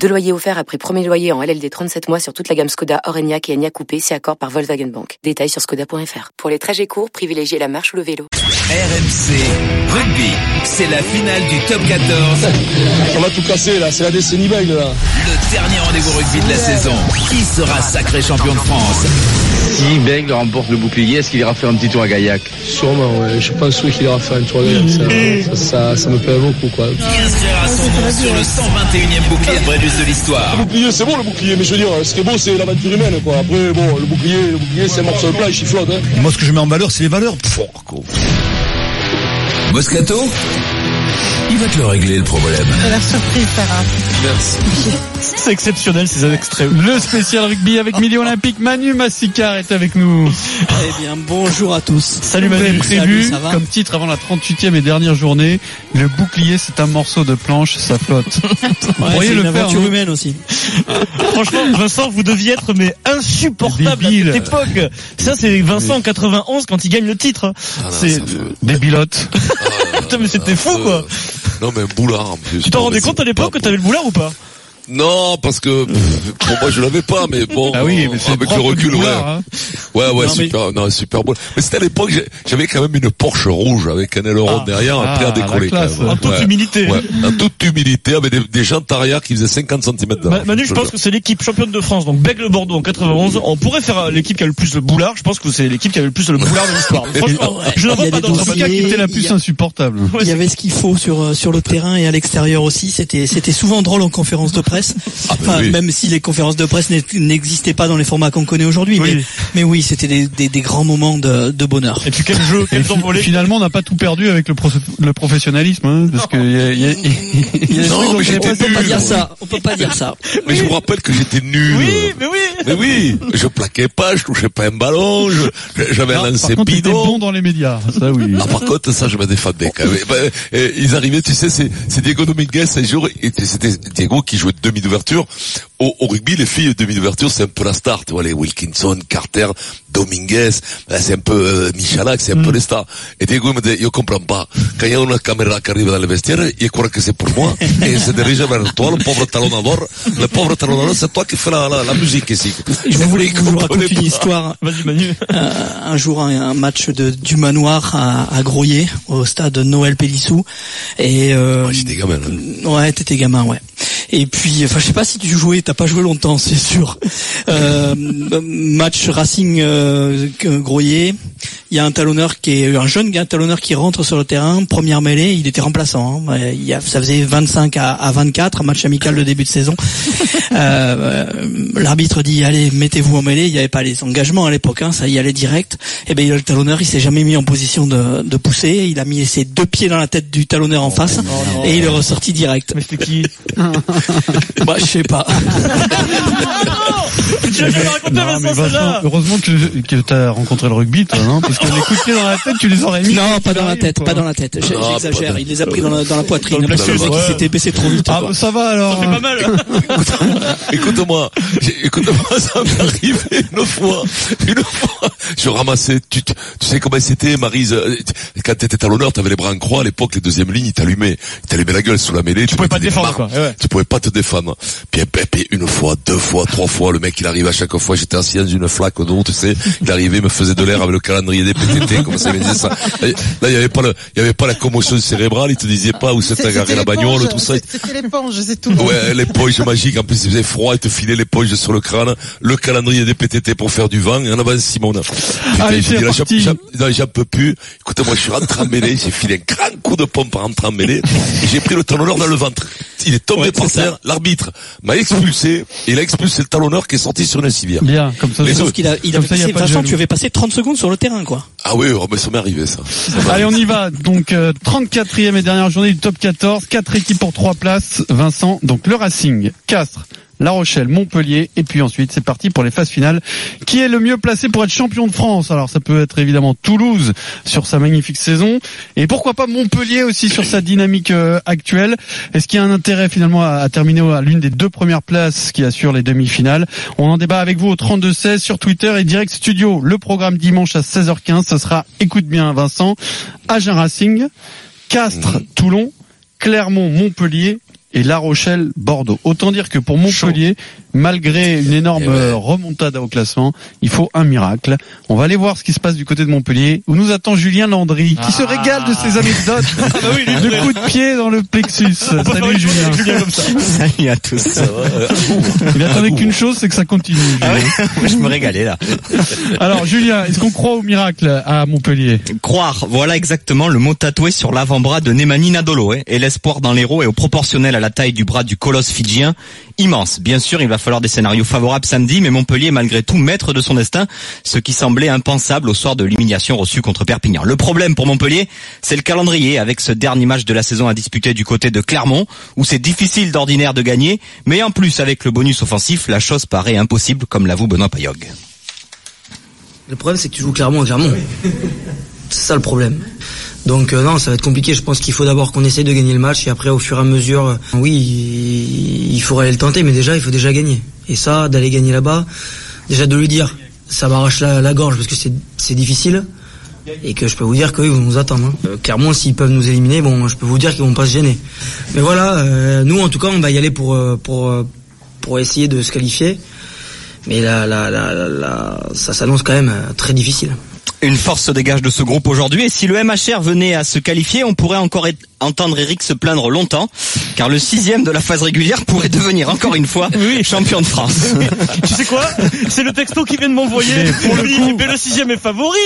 [0.00, 3.00] Deux loyers offerts après premier loyer en LLD 37 mois sur toute la gamme Skoda,
[3.06, 5.18] Orenia et Enya Coupé, si accord par Volkswagen Bank.
[5.24, 6.30] Détails sur skoda.fr.
[6.36, 8.26] Pour les trajets courts, privilégiez la marche ou le vélo.
[8.32, 10.30] RMC Rugby,
[10.64, 12.08] c'est la finale du top 14.
[13.16, 14.92] On va tout casser là, c'est la décennie belle là.
[15.26, 16.94] Le dernier rendez-vous rugby de la saison.
[17.30, 19.06] Qui sera sacré champion de France
[19.72, 22.42] Si Bègle remporte le bouclier, est-ce qu'il ira faire un petit tour à Gaillac?
[22.64, 23.40] Sûrement, ouais.
[23.40, 24.88] Je pense oui qu'il ira faire un tour à Gaillac.
[24.90, 26.88] Ça, ça, ça, ça me plaît beaucoup quoi.
[26.88, 31.22] Qui inscrira son nom sur le 121e bouclier de l'histoire Le bouclier, c'est bon le
[31.22, 33.38] bouclier, mais je veux dire, ce qui est beau, c'est l'aventure humaine quoi.
[33.38, 35.88] Après, bon, le bouclier, le bouclier, c'est un morceau de plat, il flotte.
[35.90, 36.20] Hein.
[36.20, 37.36] Moi, ce que je mets en valeur, c'est les valeurs.
[37.36, 38.00] Pff, quoi.
[39.72, 40.28] Moscato?
[41.56, 42.66] Il va te le régler le problème.
[42.90, 43.82] La surprise, Sarah.
[44.24, 44.58] Merci.
[45.20, 46.68] C'est exceptionnel ces extraits.
[46.70, 48.58] Le spécial rugby avec Milieu Olympique.
[48.58, 50.30] Manu Massicard est avec nous.
[50.60, 52.18] Eh bien, bonjour à tous.
[52.20, 52.76] Salut Manu.
[52.76, 55.58] Prévu comme titre avant la 38e et dernière journée.
[55.94, 58.38] Le bouclier, c'est un morceau de planche, ça flotte.
[58.42, 59.62] vous pourriez le une faire.
[59.62, 59.86] aventure hein.
[59.86, 60.36] humaine aussi.
[61.32, 64.90] Franchement, Vincent, vous deviez être mais insupportable à cette époque.
[65.16, 67.54] Ça, c'est Vincent en 91 quand il gagne le titre.
[67.78, 68.20] Ah c'est
[68.62, 69.30] des bilotes.
[70.00, 71.06] Putain, mais c'était fou quoi.
[71.60, 72.62] Non mais un boulard en plus.
[72.62, 74.32] Tu t'en rendais compte à l'époque que t'avais le boulard ou pas
[74.88, 78.62] non, parce que pour moi je l'avais pas, mais bon, ah oui, mais avec le
[78.62, 79.42] recul, ouais, hein.
[79.94, 81.34] ouais, ouais, non, super, non, super beau.
[81.56, 82.10] Mais c'était à l'époque,
[82.46, 85.68] j'avais quand même une Porsche rouge avec un aileron ah, derrière, ah, prêt à décoller.
[85.68, 86.12] Classe, quand même.
[86.12, 86.44] En toute ouais.
[86.44, 86.86] humilité.
[86.86, 90.44] Ouais, en toute humilité, avec des, des jantes arrière qui faisaient 50 cm d'avant.
[90.44, 93.40] Manu, je pense que c'est l'équipe championne de France, donc Bègle Bordeaux en 91.
[93.42, 95.14] On pourrait faire l'équipe qui a le plus le boulard.
[95.16, 97.06] Je pense que c'est l'équipe qui avait le plus le boulard de l'histoire.
[97.14, 100.00] Franchement, je ne vois pas d'autre cas qui était la plus insupportable.
[100.20, 102.90] Il y avait ce qu'il faut sur sur le terrain et à l'extérieur aussi.
[102.90, 104.75] C'était c'était souvent drôle en conférence de presse.
[105.30, 105.70] Enfin, oui.
[105.70, 108.98] même si les conférences de presse n'existaient pas dans les formats qu'on connaît aujourd'hui.
[109.00, 109.14] Oui.
[109.16, 109.24] Mais,
[109.56, 112.02] mais oui, c'était des, des, des grands moments de, de bonheur.
[112.06, 113.20] Et puis quel jeu, quel envolé.
[113.22, 114.68] Finalement, on n'a pas tout perdu avec le, pro
[115.00, 118.72] le professionnalisme, hein, parce que y a, y a, y a Non, mais On peut
[118.74, 119.34] pas dire ça.
[119.40, 120.14] On peut pas dire ça.
[120.46, 121.76] Mais je vous rappelle que j'étais nul.
[121.76, 121.86] Oui,
[122.20, 122.38] mais oui.
[122.66, 126.64] Mais oui, je plaquais pas, je touchais pas un ballon, je- j'avais un lancé par
[126.64, 127.06] contre, bidon.
[127.06, 128.34] bon dans les médias, ça oui.
[128.40, 129.96] Ah, par contre, ça, je me défendais quand même.
[130.08, 131.70] Ben, euh, ils arrivaient, tu sais, c'est,
[132.02, 133.08] Diego Dominguez, un jour,
[133.44, 135.26] c'était Diego qui jouait demi d'ouverture.
[135.78, 138.32] Au, au rugby, les filles demi d'ouverture, c'est un peu la star, tu vois, les
[138.32, 139.48] Wilkinson, Carter,
[139.90, 140.50] Dominguez,
[140.88, 142.86] ben, c'est un peu euh, Michalak, c'est un peu les stars.
[143.20, 144.48] Et Diego me dit, je comprends pas.
[144.78, 147.12] Quand il y a une caméra qui arrive dans le vestiaire, il croit que c'est
[147.12, 149.86] pour moi, et il se dirige vers toi, le pauvre talonnador.
[150.18, 152.54] Le pauvre talonnador, c'est toi qui fais la, la, la musique ici.
[152.88, 154.56] Je voulais que vous comprenez raconte une histoire.
[154.62, 155.12] Vas-y Manu.
[155.32, 155.52] Euh,
[155.84, 160.42] un jour, un, un match de, du manoir à, à Groyer, au stade Noël Pélissou.
[160.98, 162.70] Et euh, Moi, j'étais gamin, là.
[162.70, 163.60] Ouais, t'étais gamin, ouais.
[164.10, 166.98] Et puis, enfin, je sais pas si tu jouais, t'as pas joué longtemps, c'est sûr.
[167.48, 167.94] Euh,
[168.40, 170.28] match Racing euh,
[170.60, 171.12] Groyer.
[171.72, 174.24] Il y a un talonneur qui est un jeune gars talonneur qui rentre sur le
[174.24, 176.22] terrain, première mêlée, il était remplaçant.
[176.28, 176.30] hein.
[176.32, 179.42] Ouais, Il y a, ça faisait 25 à, à 24, un match amical de début
[179.42, 179.74] de saison.
[180.52, 181.26] Euh, euh,
[181.74, 183.46] L'arbitre dit allez, mettez-vous en mêlée.
[183.48, 185.76] Il n'y avait pas les engagements à l'époque, hein, ça y allait direct.
[186.06, 188.86] Et ben le talonneur, il s'est jamais mis en position de, de pousser.
[188.88, 191.18] Il a mis ses deux pieds dans la tête du talonneur en face
[191.64, 192.72] et il est ressorti direct.
[192.76, 193.26] Mais c'était qui
[194.64, 195.26] Bah, je sais pas.
[197.64, 198.52] Raconter Non, mais.
[198.52, 202.04] Vincent, heureusement que, que t'as rencontré le rugby, toi, non Parce que les coups de
[202.04, 203.14] pied dans la tête, tu les aurais mis.
[203.14, 204.58] Non, pas dans la tête, pas dans la tête.
[204.66, 205.38] J'exagère.
[205.38, 206.60] Il les a pris dans la, dans la poitrine.
[206.60, 208.06] Dans Parce que le mec, plexus, il s'était baissé trop vite.
[208.08, 208.34] Ah, quoi.
[208.34, 208.94] ça va alors.
[208.94, 209.38] Ça fait pas mal.
[210.72, 211.30] Écoute-moi,
[211.82, 214.02] écoute-moi, ça m'est arrivé une fois,
[214.46, 217.96] une fois, je ramassais, tu, tu, sais comment c'était, Marise, euh,
[218.44, 221.16] quand t'étais talonneur, t'avais les bras en croix, à l'époque, les deuxièmes lignes, ils t'allumaient,
[221.44, 223.54] ils t'allumaient la gueule sous la mêlée, tu pouvais pas te défendre, quoi, ouais.
[223.60, 224.56] tu pouvais pas te défendre.
[224.90, 227.96] Puis, puis, une fois, deux fois, trois fois, le mec, il arrive à chaque fois,
[227.96, 230.80] j'étais assis dans une flaque d'eau, tu sais, il arrivait, il me faisait de l'air
[230.82, 232.68] avec le calendrier des PTT, comme ça, il me disait ça.
[233.02, 235.66] Là, il y avait pas le, il y avait pas la commotion cérébrale, il te
[235.66, 237.54] disait pas où s'était garé la bagnole, tout ça.
[237.54, 238.72] C'était l'éponge, c'est tout.
[238.72, 239.98] Ouais, l'éponge magique.
[239.98, 243.14] En plus, il faisait froid, il te filait l'éponge sur le crâne, le calendrier des
[243.14, 245.00] PTT pour faire du vent, et en avant Simone.
[245.00, 247.54] Putain, Allez, j'ai c'est dit, là, j'en- peux plus.
[247.80, 250.40] Écoute, moi, je suis rentré en mêlée, j'ai filé un grand coup de pompe en
[250.40, 250.98] rentrant en mêlée,
[251.42, 252.66] et j'ai pris le talonneur dans le ventre.
[253.06, 254.50] Il est tombé Ouais, par terre, l'arbitre
[254.82, 257.82] m'a expulsé, et il a expulsé le talonneur qui est sorti sur une civière.
[257.82, 258.44] Bien, comme ça.
[258.52, 261.24] Sauf qu'il a, il a passé, Vincent, tu avais passé 30 secondes sur le terrain,
[261.24, 261.46] quoi.
[261.64, 262.78] Ah oui, oh, mais ça m'est arrivé, ça.
[263.30, 263.90] Allez, on y va.
[263.90, 266.66] Donc, euh, 34e et dernière journée du top 14.
[266.66, 268.02] Quatre équipes pour trois places.
[268.08, 270.06] Vincent, donc le Racing, Castres,
[270.40, 273.20] La Rochelle, Montpellier, et puis ensuite c'est parti pour les phases finales.
[273.66, 275.50] Qui est le mieux placé pour être champion de France?
[275.50, 277.12] Alors ça peut être évidemment Toulouse
[277.44, 278.58] sur sa magnifique saison,
[278.96, 281.96] et pourquoi pas Montpellier aussi sur sa dynamique euh, actuelle?
[282.34, 285.02] Est-ce qu'il y a un intérêt finalement à, à terminer à l'une des deux premières
[285.02, 286.66] places qui assurent les demi-finales?
[286.98, 289.80] On en débat avec vous au 32-16 sur Twitter et Direct Studio.
[289.82, 292.94] Le programme dimanche à 16h15, ce sera, écoute bien Vincent,
[293.48, 294.26] Agen Racing,
[294.88, 295.92] Castres, Toulon,
[296.38, 297.58] Clermont, Montpellier
[297.92, 299.18] et La Rochelle, Bordeaux.
[299.24, 300.56] Autant dire que pour Montpellier,
[300.96, 302.08] malgré une énorme ouais.
[302.08, 303.52] euh, remontada au classement,
[303.82, 304.76] il faut un miracle.
[305.08, 307.36] On va aller voir ce qui se passe du côté de Montpellier, où nous attend
[307.36, 309.64] Julien Landry, qui se régale de ses anecdotes
[310.42, 311.94] de coups de pied dans le plexus.
[311.94, 313.18] Salut Julien.
[313.20, 313.42] comme ça.
[313.60, 314.58] Salut à tous.
[315.74, 317.18] Il attendait qu'une chose, c'est que ça continue.
[317.40, 317.70] Ah Julien.
[318.02, 318.78] ouais Je me régalais là.
[319.60, 322.20] Alors Julien, est-ce qu'on croit au miracle à Montpellier?
[322.42, 325.92] Croire, voilà exactement le mot tatoué sur l'avant-bras de Nemani Nadolo.
[325.92, 326.00] hein.
[326.06, 329.34] Et l'espoir dans l'héros est au proportionnel à la taille du bras du colosse fidjien.
[329.78, 330.20] Immense.
[330.20, 333.52] Bien sûr, il va falloir des scénarios favorables samedi, mais Montpellier est malgré tout maître
[333.52, 334.06] de son destin,
[334.44, 337.42] ce qui semblait impensable au soir de l'humiliation reçue contre Perpignan.
[337.42, 338.48] Le problème pour Montpellier,
[338.82, 341.80] c'est le calendrier, avec ce dernier match de la saison à disputer du côté de
[341.80, 342.24] Clermont,
[342.56, 346.46] où c'est difficile d'ordinaire de gagner, mais en plus avec le bonus offensif, la chose
[346.46, 348.24] paraît impossible, comme l'avoue Benoît Payog.
[349.88, 351.16] Le problème, c'est que tu joues clairement à Clermont.
[352.30, 353.00] C'est ça le problème.
[353.66, 354.74] Donc euh, non, ça va être compliqué.
[354.74, 356.96] Je pense qu'il faut d'abord qu'on essaye de gagner le match et après, au fur
[356.98, 360.52] et à mesure, euh, oui, il il faudrait le tenter, mais déjà, il faut déjà
[360.52, 360.80] gagner.
[361.08, 362.26] Et ça, d'aller gagner là-bas,
[362.88, 363.56] déjà de lui dire,
[363.88, 365.14] ça m'arrache la, gorge parce que
[365.56, 366.24] c'est difficile
[367.02, 368.46] et que je peux vous dire qu'ils vont nous attendre.
[368.46, 368.54] hein.
[368.66, 371.12] Euh, clairement, s'ils peuvent nous éliminer, bon, je peux vous dire qu'ils vont pas se
[371.12, 371.36] gêner.
[371.94, 372.44] Mais voilà,
[372.84, 373.96] nous en tout cas, on va y aller pour
[375.38, 376.38] essayer de se qualifier.
[377.26, 380.52] Mais là, là, là, là, ça s'annonce quand même très difficile.
[381.06, 382.64] Une force se dégage de ce groupe aujourd'hui.
[382.64, 386.12] Et si le MHR venait à se qualifier, on pourrait encore être- entendre Eric se
[386.12, 386.88] plaindre longtemps,
[387.36, 390.08] car le sixième de la phase régulière pourrait devenir encore une fois
[390.42, 391.34] champion de France.
[391.86, 392.24] Tu sais quoi?
[392.68, 393.92] C'est le texto qui vient de m'envoyer.
[394.04, 395.76] Mais pour le coup- mais le sixième est favori.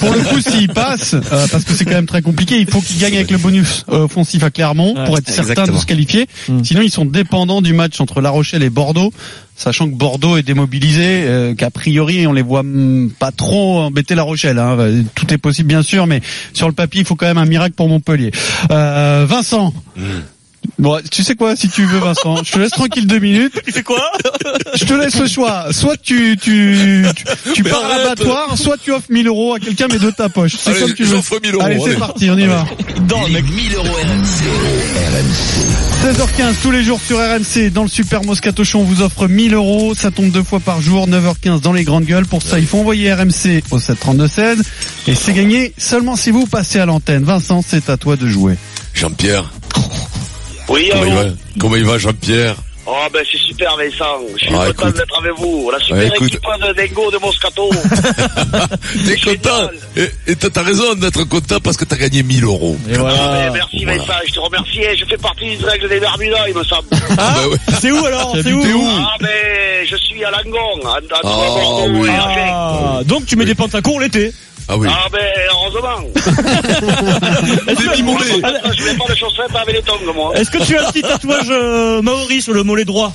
[0.00, 2.80] Pour le coup, s'il passe, euh, parce que c'est quand même très compliqué, il faut
[2.80, 5.76] qu'il gagne avec le bonus euh, offensif à Clermont Ouais, pour être certain exactement.
[5.76, 6.26] de se qualifier.
[6.48, 6.64] Mm.
[6.64, 9.12] Sinon, ils sont dépendants du match entre La Rochelle et Bordeaux,
[9.56, 14.14] sachant que Bordeaux est démobilisé, euh, qu'a priori on les voit mm, pas trop embêter
[14.14, 14.58] La Rochelle.
[14.58, 14.76] hein.
[15.14, 16.20] Tout est possible bien sûr, mais
[16.54, 18.30] sur le papier, il faut quand même un miracle pour Montpellier.
[18.70, 18.77] Euh,
[19.26, 19.72] Vincent.
[20.78, 23.60] Bon, tu sais quoi, si tu veux, Vincent, je te laisse tranquille deux minutes.
[23.64, 24.12] Tu fais quoi
[24.74, 25.72] Je te laisse le choix.
[25.72, 27.04] Soit tu tu
[27.52, 30.54] tu, pars à l'abattoir, soit tu offres 1000 euros à quelqu'un mais de ta poche.
[30.56, 31.16] C'est Allez, comme tu veux.
[31.16, 32.64] j'offre 1000 euros, Allez, c'est parti, on y va.
[33.08, 33.44] Dans le mec.
[33.50, 34.44] 1000 euros RMC.
[36.04, 39.54] 16h15 tous les jours sur RMC dans le Super Moscato Show on vous offre 1000
[39.54, 42.66] euros ça tombe deux fois par jour 9h15 dans les grandes gueules pour ça il
[42.66, 44.60] faut envoyer RMC au 732-16
[45.08, 48.56] et c'est gagné seulement si vous passez à l'antenne Vincent c'est à toi de jouer
[48.98, 49.44] Jean-Pierre,
[50.68, 51.24] Oui, comment il va
[51.60, 52.56] Comment il va Jean-Pierre
[52.90, 54.18] Oh, ben c'est super, Vincent.
[54.34, 54.96] Je suis Ah, content écoute.
[54.96, 55.70] d'être avec vous.
[55.70, 56.28] La super écoute.
[56.28, 57.68] équipe de Dingo de Moscato.
[59.06, 62.76] T'es content Et et t'as raison d'être content parce que t'as gagné 1000 euros.
[62.90, 63.16] Et Ah, voilà.
[63.16, 64.00] ben, merci, Voilà.
[64.02, 64.12] Vincent.
[64.26, 64.80] Je te remercie.
[64.98, 66.88] Je fais partie des règles des Bermudas, il me semble.
[67.18, 67.56] Ah, ouais.
[67.80, 69.28] C'est où alors C'est où où Ah, ben,
[69.88, 72.08] je suis à Langon, à, à Ah, oui.
[72.08, 72.24] à.
[72.50, 74.32] Ah, donc tu mets des pantacours l'été.
[74.70, 74.86] Ah oui.
[74.90, 75.18] Ah, ben,
[75.50, 76.08] heureusement.
[77.66, 78.24] Des mimolés.
[78.76, 80.32] Je mets pas de chaussettes avec les tongs, moi.
[80.36, 83.12] Est-ce que tu as un petit tatouage euh, maori sur le mollet droit?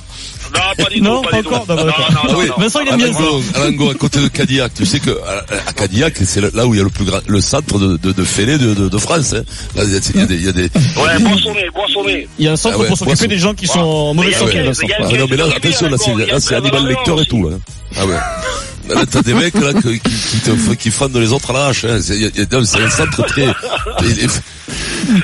[0.52, 1.66] Non, pas du Non, tout, pas pas du encore?
[1.68, 1.84] Non, non,
[2.32, 2.46] non, oui.
[2.48, 2.54] non.
[2.58, 3.60] Vincent il aime bien ça.
[3.60, 4.72] Alango, à côté de Cadillac.
[4.74, 7.20] Tu sais que à, à Cadillac, c'est là où il y a le plus grand,
[7.26, 9.32] le centre de, de, de fêlés de, de, de France.
[9.32, 9.42] Hein.
[9.76, 10.62] Là, il y a- il y a des, il y a des.
[10.62, 12.28] Ouais, boissonné, boissonné.
[12.38, 14.32] Il y a un centre Ah ouais, pour s'occuper des gens qui sont en mauvais
[14.32, 14.58] santé,
[14.98, 17.48] Ah, non, mais là, attention, là, c'est, là, c'est animal lecteur et tout.
[17.52, 17.58] Hein.
[17.96, 18.14] Ah ouais.
[18.88, 21.66] Là, t'as des mecs là qui, qui, qui, te, qui fendent les autres à la
[21.68, 21.84] hache.
[21.84, 21.98] Hein.
[22.02, 23.46] C'est, il y a- il y a- non, c'est un centre très.
[24.02, 24.42] il est-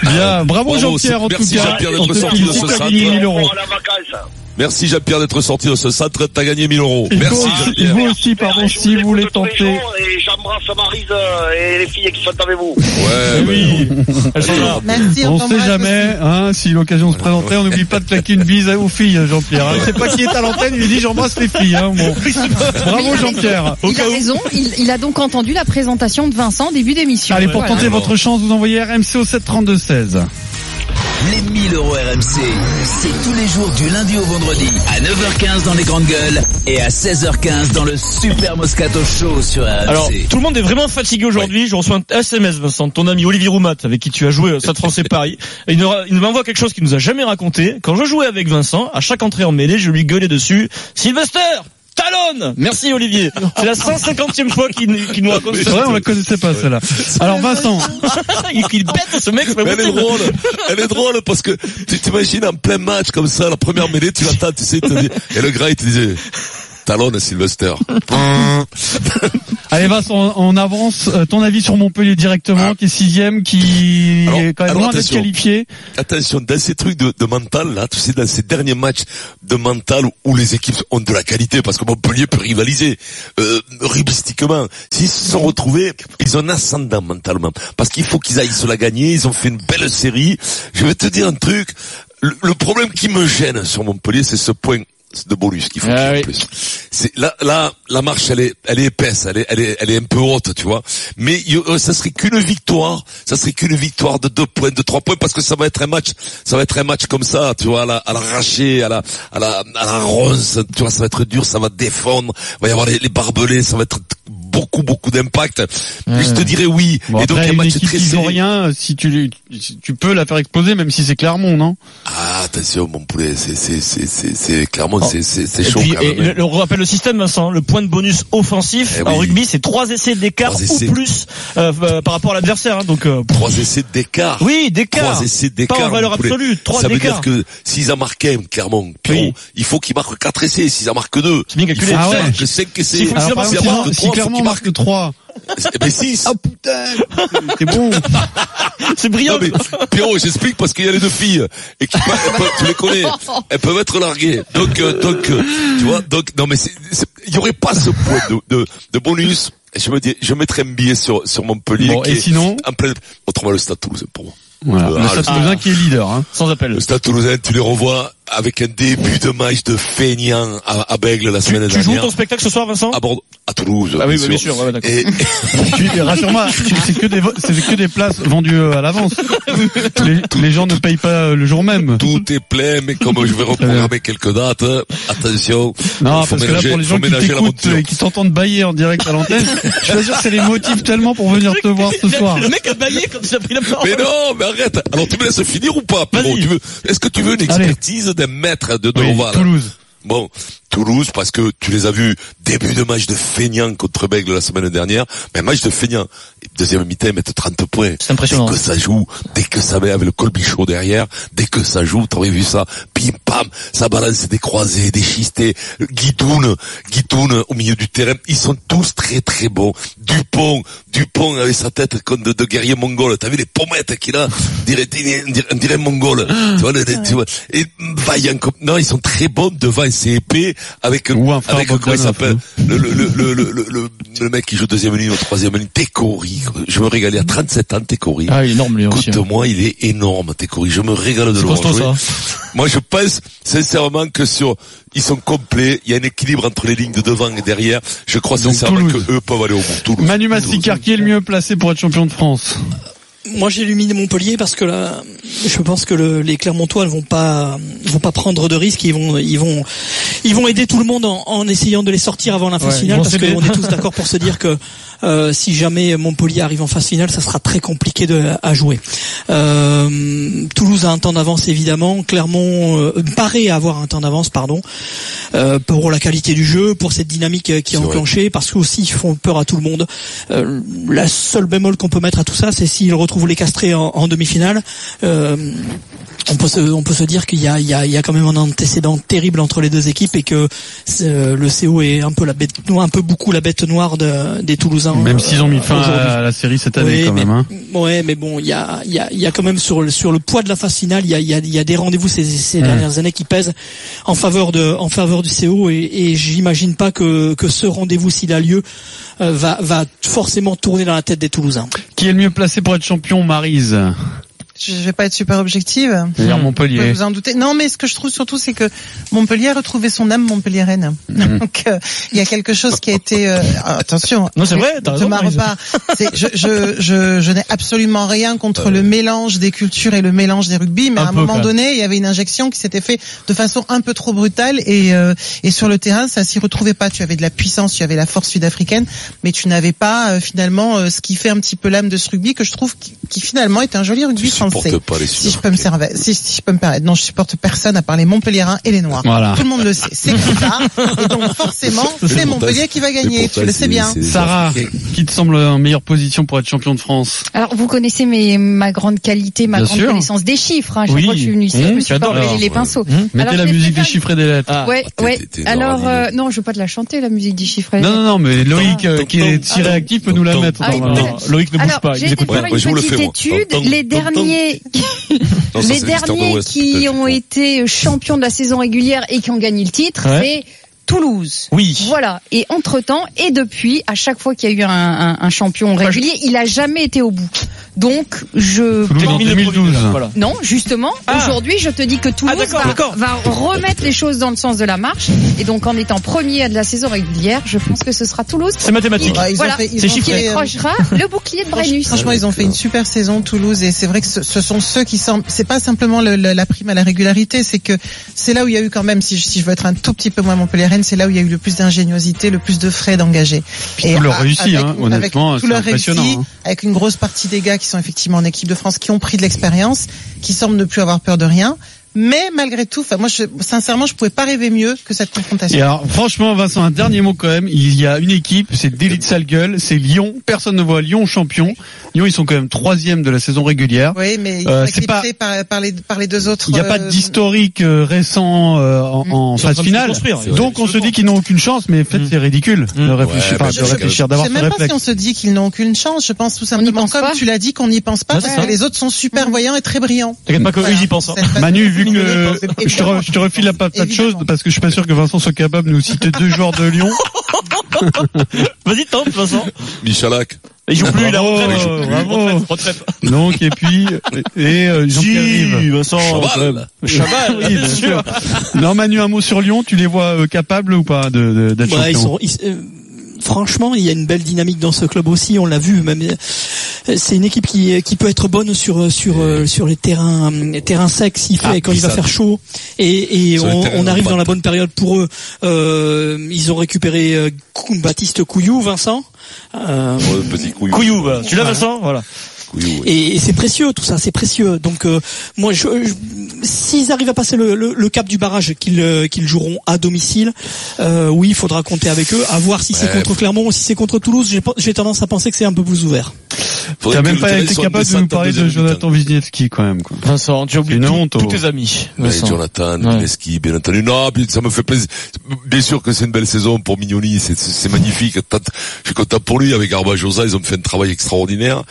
[0.02, 2.90] bien bravo, Bravo, Jean-Pierre en tout merci cas Jean-Pierre d'être sorti de ce centre.
[2.90, 4.28] 1000 euros la vacances.
[4.58, 6.26] Merci Jean-Pierre d'être sorti de ce centre.
[6.26, 7.08] T'as gagné 1000 euros.
[7.16, 7.94] Merci Jean-Pierre.
[7.94, 9.78] vous aussi pardon si vous voulez tenter
[10.76, 12.74] Marise euh, et les filles qui sont avec vous.
[12.78, 13.88] Ouais, Oui,
[14.34, 14.78] elles sont là.
[14.84, 18.34] Merci, on t'embrasse sait jamais, hein, si l'occasion se présenterait, on n'oublie pas de claquer
[18.34, 19.66] une bise aux filles, Jean-Pierre.
[19.66, 19.72] hein.
[19.76, 21.76] Il sait pas qui est à l'antenne, il dit j'embrasse les filles.
[21.76, 22.14] Hein, bon.
[22.86, 23.76] Bravo Jean-Pierre.
[23.82, 27.34] Il a raison, il, il a donc entendu la présentation de Vincent en début d'émission.
[27.36, 27.74] Allez, pour Voilà.
[27.74, 30.22] tenter votre chance, vous envoyez RMC au 732-16.
[31.28, 32.40] Les 1000 euros RMC,
[32.82, 36.80] c'est tous les jours du lundi au vendredi à 9h15 dans les grandes gueules et
[36.80, 39.88] à 16h15 dans le Super Moscato Show sur RMC.
[39.88, 41.66] Alors, tout le monde est vraiment fatigué aujourd'hui.
[41.66, 44.58] Je reçois un SMS, Vincent, de ton ami Olivier Roumat, avec qui tu as joué
[44.60, 45.36] Stade français Paris.
[45.68, 45.78] Il
[46.14, 47.76] m'envoie quelque chose qu'il nous a jamais raconté.
[47.82, 50.70] Quand je jouais avec Vincent, à chaque entrée en mêlée, je lui gueulais dessus.
[50.94, 51.38] Sylvester!
[52.00, 53.30] Talon Merci Olivier.
[53.58, 56.80] C'est la 150e fois qu'il qu'il nous raconte C'est vrai, on la connaissait pas celle-là.
[57.20, 57.78] Alors Vincent,
[58.54, 60.00] il il est bête ce mec, c'est pas Mais elle est possible.
[60.00, 60.20] drôle,
[60.70, 64.12] elle est drôle parce que tu t'imagines en plein match comme ça, la première mêlée,
[64.12, 66.14] tu l'attends, tu sais, il te dit- et le gras il te disait,
[66.84, 67.74] Talon Sylvester.
[69.80, 71.08] allez Vincent, on avance.
[71.12, 74.86] Euh, Ton avis sur Montpellier directement, qui est sixième, qui Alors- est quand même loin
[74.88, 75.16] d'être attention.
[75.16, 75.66] qualifié.
[75.96, 79.02] Attention, dans ces trucs de, de mental, là, tu sais, dans ces derniers matchs
[79.42, 82.98] de mental où les équipes ont de la qualité, parce que Montpellier peut rivaliser,
[83.38, 84.66] euh, rubistiquement.
[84.92, 87.52] S'ils se sont retrouvés, ils ont un ascendant mentalement.
[87.76, 90.36] Parce qu'il faut qu'ils aillent se la gagner, ils ont fait une belle série.
[90.72, 91.68] Je vais te dire un truc,
[92.22, 94.78] le, le problème qui me gêne sur Montpellier, c'est ce point
[95.26, 96.22] de bonus qu'il faut Ah oui.
[96.22, 96.38] plus.
[96.90, 99.90] C'est là, là, la marche, elle est, elle est épaisse, elle est, elle est, elle
[99.90, 100.82] est un peu haute, tu vois.
[101.16, 105.00] Mais a- ça serait qu'une victoire, ça serait qu'une victoire de deux points, de trois
[105.00, 106.12] points, parce que ça va être un match,
[106.44, 109.02] ça va être un match comme ça, tu vois, à la, à l'arraché, à la,
[109.32, 112.62] à la, à la ronce, tu vois, ça va être dur, ça va défendre, il
[112.62, 113.98] va y avoir les, les barbelés, ça va être
[114.30, 115.62] beaucoup, beaucoup d'impact.
[116.06, 117.00] Mais je te dirais oui.
[117.08, 118.26] Bon, Et donc après, un une match équipe très serré.
[118.28, 121.76] rien, si tu, si tu peux la faire exploser, même si c'est Clermont, non?
[122.06, 126.00] Ah, attention, mon poulet, c'est, c'est, c'est, c'est, c'est, clairement, c'est, c'est, chaud puis, quand
[126.02, 126.34] et même.
[126.36, 127.50] le- on rappelle le système, Vincent.
[127.50, 129.18] Le point de bonus offensif Eh en oui.
[129.20, 130.86] rugby, c'est trois essais d'écart ou essais.
[130.86, 132.78] plus euh, euh, par rapport à l'adversaire.
[132.78, 132.84] hein.
[132.84, 134.38] donc, euh, Trois essais d'écart.
[134.42, 135.12] oui, d'écart.
[135.12, 135.78] Trois essais d'écart.
[135.78, 136.56] Pas en valeur absolue.
[136.62, 139.32] Trois Ça veut dire que s'ils en marquaient un, clairement, Pierrot, Oui.
[139.56, 140.68] il faut qu'ils marquent quatre essais.
[140.68, 141.92] S'ils en marquent deux, C'est bien il calculé.
[141.92, 142.22] faut Ah qu'ils ouais.
[142.22, 142.96] marquent cinq essais.
[142.98, 145.12] Si, qu'ils marque trois.
[145.74, 146.26] Eh ben six.
[146.28, 146.84] Oh putain,
[147.58, 147.90] c'est bon.
[148.96, 149.34] C'est brillant.
[149.34, 151.46] Non mais Pierrot, j'explique parce qu'il y a les deux filles
[151.80, 151.98] et qui
[152.58, 153.04] tu les connais,
[153.48, 154.42] elles peuvent être larguées.
[154.54, 155.42] Donc euh, donc euh,
[155.78, 156.56] tu vois donc non mais
[157.26, 159.52] il y aurait pas ce point de de, de bonus.
[159.74, 162.20] Et je me dis je mettrais un billet sur sur Montpellier Bon, qui et est
[162.20, 162.92] sinon en plein
[163.26, 164.34] autrement le Stade Toulousain pour moi.
[164.66, 164.88] Voilà.
[164.88, 166.10] Euh, Le ah, Stade le- Toulousain qui est leader.
[166.10, 166.24] Hein.
[166.32, 166.72] Sans appel.
[166.72, 170.96] Le Stade Toulousain, tu les revois avec un début de match de feignant à, à
[170.96, 172.02] Bègle la Tu, semaine tu joues dernière.
[172.02, 173.96] ton spectacle ce soir, Vincent à Bordeaux, à Toulouse.
[174.00, 174.56] Ah oui, bien bah, bien sûr.
[174.58, 174.80] ouais, ouais.
[174.84, 175.04] Et,
[175.76, 176.46] Tu- Rassure-moi,
[176.86, 179.14] c'est que des c'est que des places vendues euh, à l'avance.
[180.04, 181.98] Les, les gens ne payent pas euh, le jour même.
[181.98, 184.62] tout est plein, mais comme je vais reprogrammer quelques dates,
[185.08, 185.74] attention.
[186.00, 188.72] Non, faut parce que là, pour les gens qui t'écoutent et qui t'entendent bailler en
[188.72, 191.90] direct à l'antenne, je suis sûr que c'est les motifs tellement pour venir te voir
[192.00, 192.38] ce soir.
[192.38, 193.88] Le mec a baillé quand il a pris la parole.
[193.88, 194.80] Mais non, mais arrête.
[194.92, 196.04] Alors tu me laisses finir ou pas?
[196.88, 199.78] Est-ce que tu veux une expertise d'un maître de, de Oui, Toulouse.
[200.04, 200.28] Bon,
[200.70, 204.40] Toulouse, parce que tu les as vus début de match de feignant contre Bègle la
[204.40, 206.06] semaine dernière, mais match de feignant.
[206.56, 207.94] Deuxième mi-temps, mettent 30 points.
[208.00, 208.46] C'est impressionnant.
[208.46, 211.84] Dès que ça joue, dès que ça met avec le colbichot derrière, dès que ça
[211.84, 216.54] joue, t'aurais vu ça, pim pam, ça balance des croisés, des schistés, Guidoun,
[216.90, 219.72] Guidoun au milieu du terrain, ils sont tous très très bons.
[219.98, 220.62] Dupont,
[220.92, 224.26] Dupont avec sa tête comme de, de guerrier mongol, t'as vu les pommettes qu'il a,
[224.26, 224.88] on dirait,
[225.50, 227.64] on dirait, mongol, tu vois, tu vois, et
[227.96, 229.50] vaillant comme, non, ils sont très bons.
[229.50, 232.36] Devant ses épées, avec, Ou un frère avec, comment il Bogdanov, s'appelle,
[232.66, 233.88] le, le, le, le, le, le, le-
[234.20, 237.72] le mec qui joue deuxième ligne ou troisième ligne, Técori, je me régalais à 37
[237.74, 238.26] ans, Técori.
[238.30, 239.08] Ah, il est énorme lui aussi.
[239.10, 239.12] hein.
[239.14, 240.68] Écoute-moi, il est énorme, Técori.
[240.70, 241.84] Je me régale de le voir jouer.
[242.54, 244.56] Moi, je pense sincèrement que sur,
[244.94, 245.80] ils sont complets.
[245.86, 247.80] Il y a un équilibre entre les lignes de devant et derrière.
[248.06, 249.04] Je crois Donc, sincèrement Toulouse.
[249.06, 249.80] que eux peuvent aller au bout.
[249.84, 250.06] Toulouse.
[250.06, 252.58] Manu Masticard, qui est le mieux placé pour être champion de France
[253.26, 255.02] Moi, j'ai illuminé Montpellier parce que là,
[255.46, 258.82] je pense que le- les Clermontois ne vont pas, vont pas prendre de risques.
[258.84, 259.62] Ils vont, ils vont,
[260.24, 262.62] ils vont aider tout le monde en, en essayant de les sortir avant la Ouais,
[262.72, 264.56] ils finale parce qu'on est tous d'accord pour se dire que
[265.02, 268.80] euh, si jamais Montpellier arrive en phase finale, ça sera très compliqué de, à jouer.
[269.30, 272.02] Euh, Toulouse a un temps d'avance évidemment.
[272.02, 274.60] Clermont euh, paraît avoir un temps d'avance, pardon,
[275.34, 277.88] euh, pour la qualité du jeu, pour cette dynamique qui est vrai.
[277.88, 279.86] enclenchée, parce qu'aussi ils font peur à tout le monde.
[280.30, 283.74] Euh, la seule bémol qu'on peut mettre à tout ça, c'est s'ils retrouvent les castrés
[283.74, 284.62] en, en demi-finale.
[286.32, 287.96] On peut se, on peut se dire qu'il y a, il y, a, il y
[287.96, 290.48] a quand même un antécédent terrible entre les deux équipes et que
[291.02, 293.96] euh, le CO est un peu la bête noire, un peu beaucoup la bête noire
[293.98, 294.94] de, des Toulousains.
[294.94, 297.30] Même euh, s'ils ont mis fin à la série cette année Oui, quand mais, même.
[297.30, 297.46] Hein.
[297.74, 299.82] Ouais, mais bon, il y a, il y a, il y a quand même sur
[299.82, 301.54] le, sur le poids de la phase finale, il y a, il y a, il
[301.54, 303.52] y a des rendez-vous ces, ces dernières années qui pèsent
[304.04, 308.10] en faveur de, en faveur du CO et, et j'imagine pas que, que ce rendez-vous
[308.10, 308.62] s'il a lieu
[309.20, 311.68] euh, va, va forcément tourner dans la tête des Toulousains.
[311.96, 313.76] Qui est le mieux placé pour être champion, Marise
[314.62, 315.90] Je vais pas être super objective.
[316.14, 316.92] C'est-à-dire Vous pouvez Montpellier.
[316.92, 317.34] vous en douter.
[317.34, 318.68] Non, mais ce que je trouve surtout, c'est que
[319.10, 320.94] Montpellier a retrouvé son âme montpelliéraine.
[321.08, 321.38] Mhm.
[321.40, 321.78] Donc, euh,
[322.12, 323.28] il y a quelque chose qui a été...
[323.28, 324.28] euh, attention.
[324.36, 325.08] Non, c'est vrai, raison,
[325.96, 330.12] c'est- je, je, je, je n'ai absolument rien contre le mélange des cultures et le
[330.12, 332.50] mélange des rugby, mais Un à un peu, moment donné, il y avait une injection
[332.50, 336.06] qui s'était fait de façon un peu trop brutale et, euh, et sur le terrain,
[336.08, 336.90] ça s'y retrouvait pas.
[336.90, 338.84] Tu avais de la puissance, tu avais la force sud-africaine,
[339.24, 341.96] mais tu n'avais pas euh, finalement euh, ce qui fait un petit peu l'âme de
[341.96, 344.70] ce rugby que je trouve qui, qui finalement est un joli rugby Français.
[344.70, 346.94] supporte pas les Si je peux me servir, si, si je peux me permettre, non,
[346.94, 349.02] je supporte personne à part les Montpelliérains et les Noirs.
[349.04, 349.34] Voilà.
[349.36, 349.88] Tout le monde le sait.
[349.92, 350.58] C'est comme ça.
[351.02, 353.28] Et donc forcément, c'est Montpellier qui va gagner.
[353.28, 353.86] Tu le sais bien.
[354.02, 354.52] Sarah,
[354.94, 358.38] qui te semble en meilleure position pour être champion de France Alors, vous connaissez mes,
[358.38, 359.86] ma grande qualité, ma Bien grande sûr.
[359.88, 360.78] connaissance des chiffres.
[360.78, 360.86] Hein.
[360.86, 361.04] Chaque Oui.
[361.04, 362.84] fois que je suis venue ici, je Mmh, me suis pas les Alors, pinceaux.
[362.84, 362.94] Mmh.
[363.14, 364.66] Mettez Alors, la musique des chiffres et des lettres.
[364.68, 365.18] ouais, ouais.
[365.30, 367.74] t'es Alors, euh, non, je veux pas te la chanter, la musique des chiffres.
[367.74, 368.08] et des Non, non, lettres.
[368.08, 370.60] non, mais Loïc, euh, qui est si réactif, peut nous la mettre.
[370.62, 370.70] Ah.
[371.28, 372.40] Loïc ne bouge pas, j'ai pas.
[372.40, 373.70] une Moi, je vous le fais, petite étude.
[373.70, 374.00] Les tom.
[374.40, 374.62] Derniers,
[375.54, 379.36] Non, ça, les derniers qui ont été champions de la saison régulière et qui ont
[379.38, 380.20] gagné le titre, Ouais.
[380.44, 380.52] c'est
[380.86, 381.48] Toulouse.
[381.52, 381.76] Oui.
[381.86, 382.20] Voilà.
[382.32, 385.30] Et entre temps, et depuis, à chaque fois qu'il y a eu un, un- un
[385.30, 387.30] champion régulier, il a jamais été au bout.
[387.76, 389.54] Donc, je en Terminé le 2012.
[389.74, 390.10] premier, voilà.
[390.16, 391.18] non, justement, Ah.
[391.22, 394.64] aujourd'hui, je te dis que Toulouse Ah, va, remettre les choses dans le sens de
[394.64, 395.08] la marche.
[395.38, 398.52] Et donc, en étant premier de la saison régulière, je pense que ce sera Toulouse.
[398.58, 399.16] C'est mathématique.
[399.16, 399.56] Ouais, ils ont voilà.
[399.56, 401.86] fait- qui euh, décrochera le bouclier de Brennus.
[401.86, 404.60] Franchement, ils ont fait une super saison Toulouse et c'est vrai que ce, ce sont
[404.60, 405.24] ceux qui semblent.
[405.28, 407.72] C'est pas simplement le- le- la prime à la régularité, c'est que
[408.14, 409.66] c'est là où il y a eu quand même, si je, si je veux être
[409.66, 411.56] un tout petit peu moins Montpellier-Rennes, c'est là où il y a eu le plus
[411.56, 413.42] d'ingéniosité, le plus de frais d'engagés.
[413.76, 416.24] Puis tout leur réussi, hein, honnêtement, c'est impressionnant, réussi, hein.
[416.44, 418.98] avec une grosse partie des gars qui sont effectivement en équipe de France, qui ont
[418.98, 419.86] pris de l'expérience,
[420.22, 421.56] qui semblent ne plus avoir peur de rien.
[421.94, 425.58] Mais malgré tout, enfin moi, je, sincèrement, je pouvais pas rêver mieux que cette confrontation.
[425.58, 427.48] Et alors, franchement, Vincent, un dernier mot quand même.
[427.48, 430.14] Il y a une équipe, c'est d'élite sale gueule, c'est Lyon.
[430.24, 431.52] Personne ne voit Lyon champion.
[431.94, 433.92] Lyon, ils sont quand même troisième de la saison régulière.
[433.96, 436.46] Oui, mais ils Euh, sont c'est pas- par, par, les, par les deux autres.
[436.48, 439.90] Il n'y a pas euh, d'historique euh, récent euh, en, phase de finale.
[440.36, 443.32] Donc on se dit qu'ils n'ont aucune chance, mais en fait c'est ridicule de réfléchir,
[443.32, 445.14] Ouais, enfin, de je- je- réfléchir, d'avoir sais ce même pas si on se dit
[445.14, 446.06] qu'ils n'ont aucune chance.
[446.06, 448.20] Je pense tout simplement, pense comme pas tu l'as dit, qu'on n'y pense pas Ouais,
[448.20, 450.16] parce que les autres sont super voyants et très brillants.
[450.26, 450.70] T'inquiète pas Voilà.
[450.70, 451.08] ils y pensent.
[451.08, 451.14] hein.
[451.34, 454.24] Pas- Manu, vu que nous, je te, re- je te refile la patate Évidemment.
[454.26, 456.52] parce que je suis pas sûr que Vincent soit capable de nous citer deux joueurs
[456.52, 456.88] de Lyon.
[458.66, 459.44] Vas-y, tente, Vincent.
[459.84, 460.38] Michalak.
[460.68, 461.88] Il joue plus, il a Bravo, retraite.
[461.88, 462.14] bravo.
[462.26, 462.84] Retraite, retraite.
[463.10, 463.86] Donc et puis
[464.36, 465.72] et euh, Jean-Pierre.
[465.72, 465.98] Vincent.
[466.86, 468.02] Chabal, Oui, bien sûr.
[468.54, 469.64] Non, Manu, un mot sur Lyon.
[469.66, 472.54] Tu les vois euh, capables ou pas de de- d'être Ouais, ils sont, ils- euh,
[473.20, 475.38] franchement, il y a une belle dynamique dans ce club aussi.
[475.38, 475.82] On l'a vu.
[475.82, 479.76] Même, euh, c'est une équipe qui qui peut être bonne sur sur euh, sur les
[479.76, 481.94] terrains les terrains secs s'il fait Ah, quand il va ça.
[481.94, 482.40] faire chaud.
[482.78, 485.08] Et, on, arrive dans la bonne période pour eux.
[485.44, 487.30] Euh, ils ont récupéré euh,
[487.82, 489.04] Baptiste Couillou, Vincent.
[489.54, 490.74] Euh, Ouais, petit couillou.
[490.74, 491.22] Couillou, bah.
[491.26, 491.78] tu l'as, Vincent?
[491.80, 492.02] Voilà.
[492.50, 494.58] Couillou, et, et c'est précieux tout ça, c'est précieux.
[494.58, 495.00] Donc euh,
[495.36, 495.94] moi, je, je-
[496.42, 499.78] s'ils arrivent à passer le, le- le cap du barrage qu'ils euh, qu'ils joueront à
[499.78, 500.32] domicile,
[500.80, 502.24] euh, oui, il faudra compter avec eux.
[502.30, 504.28] À voir si c'est contre Clermont ou si c'est contre Toulouse.
[504.56, 506.12] J'ai tendance à penser que c'est un peu plus ouvert.
[506.78, 509.82] Faudrait T'as même pas été capable de nous parler de Jonathan Wisniewski quand même.
[509.82, 509.96] Quoi.
[510.02, 511.26] Vincent, tu honte, tous oh.
[511.26, 511.88] tes amis.
[511.98, 512.26] Ouais, Vincent.
[512.26, 512.94] Jonathan, Ouais.
[512.96, 513.82] Mineski, bien entendu.
[513.82, 514.86] Non, puis ça me fait plaisir.
[515.46, 518.14] Bien sûr que c'est une belle saison pour Mignoni, c'est, magnifique.
[518.32, 518.38] Je
[518.84, 521.64] suis content pour lui avec Garbajosa, ils ont fait un travail extraordinaire.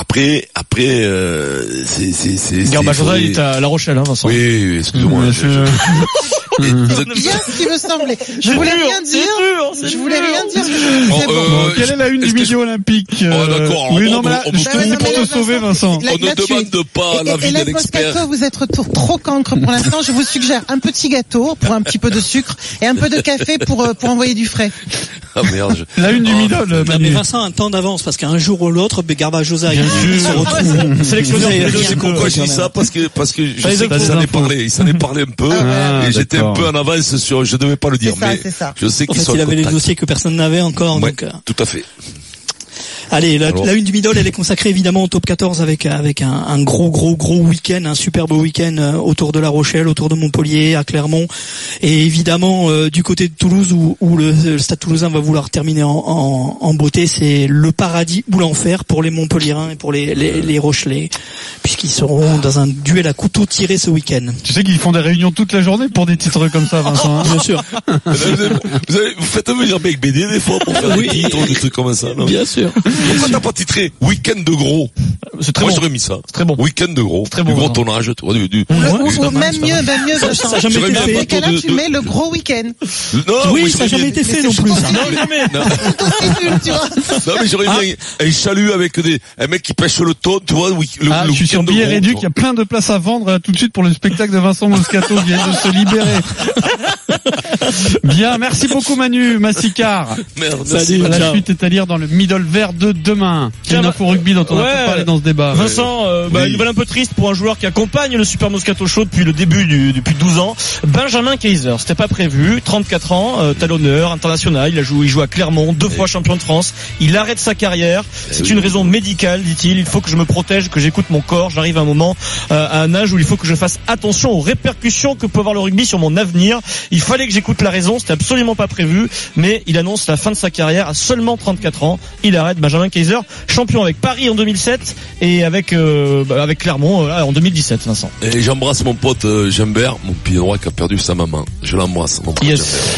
[0.00, 2.70] Après, après, euh, c'est, c'est, c'est.
[2.70, 4.28] Garbajosa, faut- il est à La Rochelle, hein, Vincent.
[4.28, 5.64] Oui, oui, je- je-
[6.58, 8.18] vous êtes- Bien ce qui me semblait.
[8.40, 9.22] Je C'est voulais dur, rien c'est dire.
[9.38, 10.26] dur, c'est Je voulais dur.
[10.28, 10.64] rien dire.
[10.64, 11.32] je bon.
[11.32, 14.22] euh, quelle est la une du que midi olympique Oh, d'accord, alors, Oui, on- non,
[14.22, 15.98] mais là, on- Bah pour te sauver, Vincent.
[15.98, 18.26] On ne demande pas l'avis de là, l'expert.
[18.26, 19.98] Vous êtes trop, trop cancre pour l'instant.
[20.04, 23.08] Je vous suggère un petit gâteau pour un petit peu de sucre et un peu
[23.08, 24.70] de café pour euh, pour envoyer du frais.
[25.34, 25.76] Ah merde.
[25.96, 27.10] je- La une du Oh, middle, Non, mais.
[27.10, 30.30] Vincent a un temps d'avance parce qu'un jour ou l'autre, il sûr.
[30.30, 31.38] se retrouve.
[31.38, 34.00] Deux, rien C'est que- pourquoi je dis ça parce que parce que je sais qu'il
[34.00, 36.74] s'en est parlé, il s'en est parlé un peu Ah, et j'étais un peu en
[36.74, 37.44] avance sur.
[37.44, 38.40] Je devais pas le dire, ça, mais
[38.76, 40.96] je sais En qu'ils sont il avait les dossiers que personne n'avait encore.
[40.96, 41.84] Ouais, Donc, euh, tout à fait.
[43.10, 43.64] Allez, la, Alors.
[43.64, 46.62] la une du middle, elle est consacrée évidemment au top 14 avec avec un, un
[46.62, 50.74] gros gros gros week-end, un superbe week-end euh, autour de La Rochelle, autour de Montpellier,
[50.74, 51.26] à Clermont,
[51.80, 55.48] et évidemment euh, du côté de Toulouse où, où le, le Stade Toulousain va vouloir
[55.50, 59.92] terminer en, en, en beauté, c'est le paradis ou l'enfer pour les Montpelliérains et pour
[59.92, 61.08] les les, les Rochelais,
[61.62, 64.26] puisqu'ils seront dans un duel à couteau tiré ce week-end.
[64.44, 67.18] Tu sais qu'ils font des réunions toute la journée pour des titres comme ça, Vincent.
[67.18, 67.64] hein Bien sûr,
[68.04, 68.48] vous, avez-
[68.88, 71.08] vous, avez- vous faites venir avec BD des fois pour faire Oui.
[71.08, 72.08] des titres, des trucs comme ça.
[72.16, 72.26] Non?
[72.26, 72.70] Bien sûr.
[73.06, 74.90] Pourquoi t'as pas titré Week-end de gros?
[75.40, 75.76] C'est très Moi bon.
[75.76, 76.16] j'aurais mis ça.
[76.26, 76.56] C'est très bon.
[76.58, 77.26] Week-end de gros.
[77.30, 77.84] Très du bon, gros Vincent.
[77.84, 80.18] tonnage, tu vois, du, du- Ou, du- ou même mieux, même mieux.
[80.34, 81.12] Ça a jamais été fait.
[81.14, 82.70] Dans quel là, tu mets le gros week-end.
[83.26, 84.70] Non, Oui, ça n'a jamais été fait non c'est plus.
[84.70, 84.78] Non,
[85.14, 85.44] jamais.
[85.54, 87.36] non.
[87.40, 90.54] Mais j'aurais mis un, un chalut avec des, un mec qui pêche le thon, tu
[90.54, 90.76] vois, le,
[91.12, 93.30] Ah, je suis sur billet gros, réduit, il y a plein de places à vendre
[93.30, 96.18] là, tout de suite pour le spectacle de Vincent Moscato qui vient de se libérer.
[98.04, 99.38] Bien, merci beaucoup Manu.
[99.38, 100.16] Massicard.
[100.36, 100.66] Merde.
[100.66, 100.98] Salut.
[101.08, 103.50] La suite est à lire dans le middle vert de demain.
[103.62, 105.52] C'est Tiens, une info rugby dont on a parlé dans ce débat.
[105.52, 108.48] Vincent, euh, bah, une nouvelle un peu triste pour un joueur qui accompagne le Super
[108.48, 110.56] Moscato Show depuis le début du, depuis 12 ans.
[110.86, 115.20] Benjamin Kaiser, c'était pas prévu, 34 ans, euh, talonneur, international, il a joué, il joue
[115.20, 116.72] à Clermont, deux fois champion de France.
[117.00, 118.04] Il arrête sa carrière.
[118.30, 118.52] C'est oui.
[118.52, 119.78] une raison médicale, dit-il.
[119.78, 121.50] Il faut que je me protège, que j'écoute mon corps.
[121.50, 122.16] J'arrive à un moment,
[122.50, 125.40] euh, à un âge où il faut que je fasse attention aux répercussions que peut
[125.40, 126.60] avoir le rugby sur mon avenir.
[126.90, 127.98] Il fallait que j'écoute la raison.
[127.98, 131.82] C'était absolument pas prévu, mais il annonce la fin de sa carrière à seulement 34
[131.82, 132.00] ans.
[132.22, 137.06] Il arrête Benjamin Kaiser, champion avec Paris en 2007 et avec euh, bah, avec Clermont
[137.06, 138.10] euh, en 2017, Vincent.
[138.22, 141.44] Et j'embrasse mon pote euh, Jambert, mon pied droit qui a perdu sa maman.
[141.62, 142.96] Je l'embrasse, mon pote Yes.